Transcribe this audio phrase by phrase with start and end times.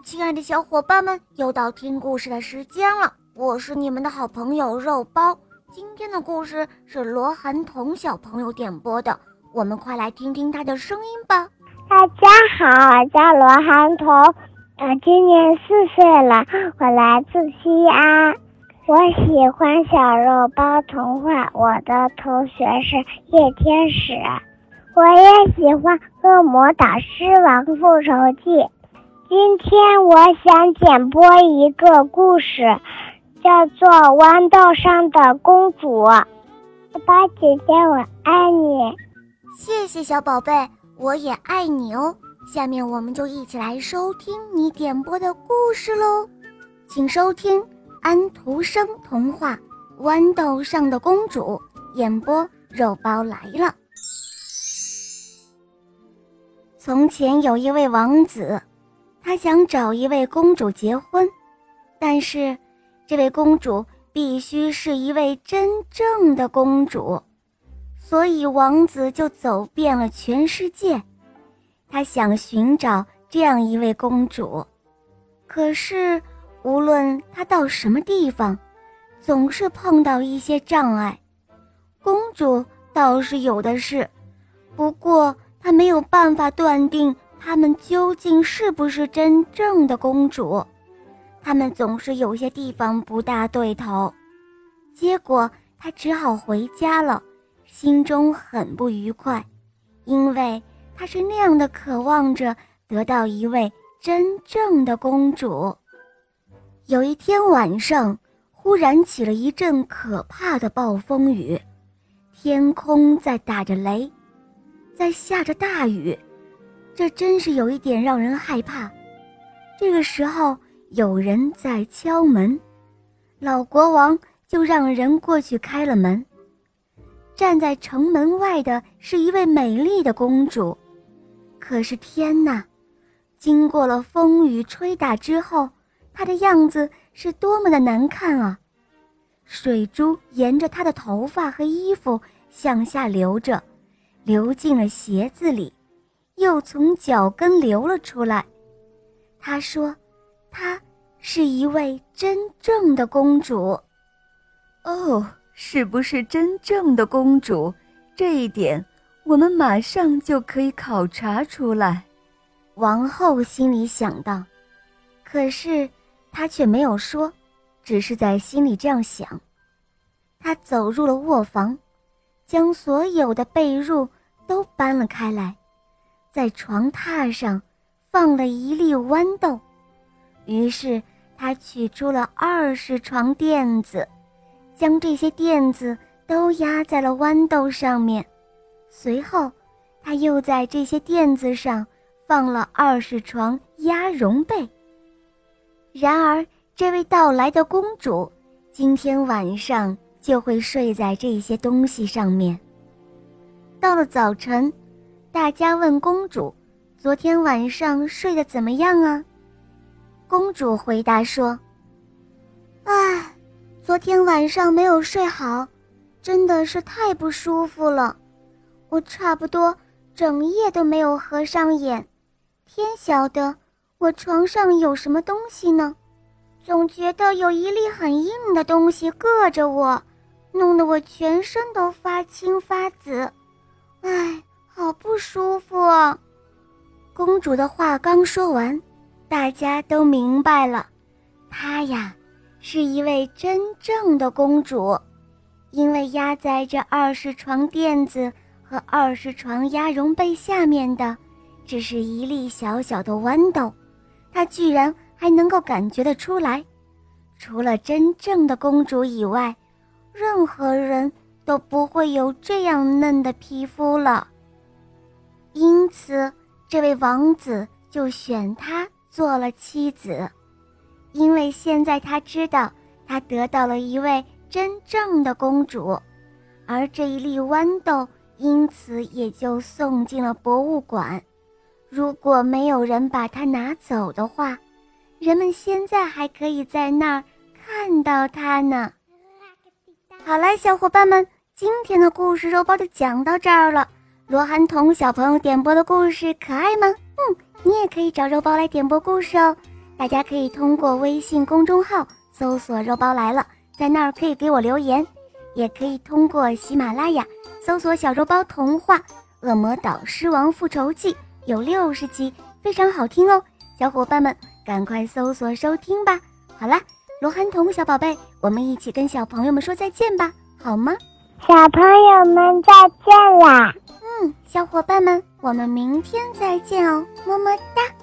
[0.00, 3.12] 亲爱的小伙伴们，又到听故事的时间了。
[3.34, 5.36] 我是你们的好朋友肉包。
[5.70, 9.18] 今天的故事是罗寒彤小朋友点播的，
[9.54, 11.46] 我们快来听听他的声音吧。
[11.88, 12.28] 大家
[12.58, 16.44] 好，我叫罗寒彤，我今年四岁了，
[16.78, 18.34] 我来自西安。
[18.86, 18.96] 我
[19.26, 22.96] 喜欢小肉包童话，我的同学是
[23.26, 24.14] 叶天使。
[24.94, 28.12] 我也喜欢《恶魔岛狮王复仇
[28.44, 28.50] 记》。
[29.34, 30.14] 今天我
[30.44, 32.78] 想点播一个故事，
[33.42, 36.02] 叫做《豌豆上的公主》。
[37.06, 38.94] 宝姐姐，我爱你。
[39.56, 40.52] 谢谢小宝贝，
[40.98, 42.14] 我也爱你哦。
[42.52, 46.28] 下面我们就一起来收听你点播的故事喽，
[46.86, 47.64] 请收听
[48.02, 49.58] 安徒生童话
[50.02, 51.58] 《豌豆上的公主》，
[51.96, 53.74] 演播肉包来了。
[56.76, 58.60] 从前有一位王子。
[59.22, 61.28] 他想找一位公主结婚，
[61.98, 62.58] 但是
[63.06, 67.22] 这位公主必须是一位真正的公主，
[67.98, 71.00] 所以王子就走遍了全世界，
[71.88, 74.66] 他想寻找这样一位公主。
[75.46, 76.20] 可是
[76.62, 78.58] 无论他到什么地方，
[79.20, 81.18] 总是碰到一些障碍。
[82.02, 84.08] 公主倒是有的是，
[84.74, 87.14] 不过他没有办法断定。
[87.44, 90.64] 他们究竟是不是真正的公主？
[91.42, 94.14] 他们总是有些地方不大对头，
[94.94, 97.20] 结果他只好回家了，
[97.66, 99.44] 心中很不愉快，
[100.04, 100.62] 因为
[100.94, 102.54] 他是那样的渴望着
[102.86, 103.70] 得到一位
[104.00, 105.76] 真正的公主。
[106.86, 108.16] 有一天晚上，
[108.52, 111.60] 忽然起了一阵可怕的暴风雨，
[112.32, 114.08] 天空在打着雷，
[114.94, 116.16] 在下着大雨。
[116.94, 118.90] 这真是有一点让人害怕。
[119.78, 120.56] 这个时候，
[120.90, 122.58] 有人在敲门，
[123.38, 126.24] 老国王就让人过去开了门。
[127.34, 130.76] 站在城门外的是一位美丽的公主，
[131.58, 132.62] 可是天哪，
[133.38, 135.68] 经过了风雨吹打之后，
[136.12, 138.58] 她的样子是多么的难看啊！
[139.44, 142.20] 水珠沿着她的头发和衣服
[142.50, 143.60] 向下流着，
[144.24, 145.72] 流进了鞋子里。
[146.36, 148.44] 又从脚跟流了出来。
[149.38, 149.94] 他说
[150.50, 150.80] ：“她
[151.18, 153.78] 是一位真正的公主。”
[154.84, 157.72] 哦，是不是真正的公主？
[158.16, 158.84] 这一点
[159.24, 162.04] 我们马上就可以考察出来。
[162.74, 164.42] 王后心里想到，
[165.24, 165.88] 可是
[166.30, 167.32] 她却没有说，
[167.84, 169.40] 只是在心里这样想。
[170.40, 171.78] 她走入了卧房，
[172.46, 174.08] 将所有的被褥
[174.46, 175.54] 都搬了开来。
[176.32, 177.60] 在床榻上
[178.10, 179.60] 放了一粒豌豆，
[180.46, 181.02] 于是
[181.36, 184.08] 他取出了二十床垫子，
[184.74, 188.24] 将这些垫子都压在了豌豆上面。
[188.88, 189.52] 随后，
[190.02, 191.86] 他又在这些垫子上
[192.26, 194.66] 放了二十床鸭绒被。
[195.92, 198.32] 然而，这位到来的公主
[198.70, 202.58] 今天晚上就会睡在这些东西上面。
[203.78, 204.72] 到了早晨。
[205.32, 206.54] 大家问公主
[206.98, 209.24] ：“昨天晚上睡得怎么样啊？”
[210.28, 211.58] 公主回答说
[212.84, 213.34] ：“唉，
[213.82, 215.66] 昨天晚上没有睡好，
[216.20, 218.14] 真的是太不舒服了。
[218.90, 219.74] 我差不多
[220.14, 222.06] 整夜都没有合上眼。
[222.66, 223.56] 天晓得
[223.96, 225.96] 我床上有什么东西呢？
[226.62, 230.02] 总觉得有一粒很硬的东西硌着我，
[230.52, 233.32] 弄得我全身都发青发紫。
[234.02, 234.42] 唉。”
[234.74, 236.18] 好不舒服啊！
[237.12, 238.80] 公主的话刚说完，
[239.28, 240.86] 大家都明白了，
[241.50, 242.14] 她呀
[242.58, 244.98] 是一位真正的公主，
[245.72, 251.16] 因为压在这二十床垫子和二十床鸭绒被下面的，
[251.66, 253.70] 只是一粒小小的豌豆，
[254.32, 256.64] 她居然还能够感觉得出来。
[257.38, 259.54] 除了真正的公主以外，
[260.14, 261.12] 任何人
[261.44, 264.28] 都不会有这样嫩的皮肤了。
[265.52, 266.32] 因此，
[266.68, 270.30] 这位王子就选她做了妻子，
[271.12, 272.72] 因为现在他知道
[273.06, 276.00] 他得到了一位真正的公主，
[276.66, 278.08] 而这一粒豌豆
[278.38, 281.22] 因此也就送进了博物馆。
[281.90, 284.58] 如果没有人把它拿走的话，
[285.18, 287.24] 人们现在还可以在那儿
[287.66, 288.90] 看到它呢。
[290.24, 293.86] 好了，小伙伴们，今天的故事肉包就讲到这儿了。
[294.32, 296.86] 罗涵彤小朋友点播的故事可爱吗？
[296.86, 299.54] 嗯，你也可以找肉包来点播故事哦。
[299.98, 303.46] 大家可以通过微信公众号搜索“肉包来了”，
[303.76, 305.06] 在那儿可以给我留言，
[305.54, 307.22] 也可以通过喜马拉雅
[307.62, 308.96] 搜索“小肉包童话
[309.42, 311.12] 《恶魔岛狮王复仇记》”，
[311.44, 312.32] 有六十集，
[312.62, 313.38] 非常好听哦。
[313.78, 314.34] 小伙伴们，
[314.64, 316.18] 赶快搜索收听吧！
[316.58, 316.80] 好啦，
[317.20, 320.96] 罗涵彤小宝贝，我们一起跟小朋友们说再见吧，好吗？
[321.46, 322.72] 小朋友们再
[323.04, 323.74] 见啦！
[324.46, 328.01] 小伙伴们，我们明天再见哦，么么哒。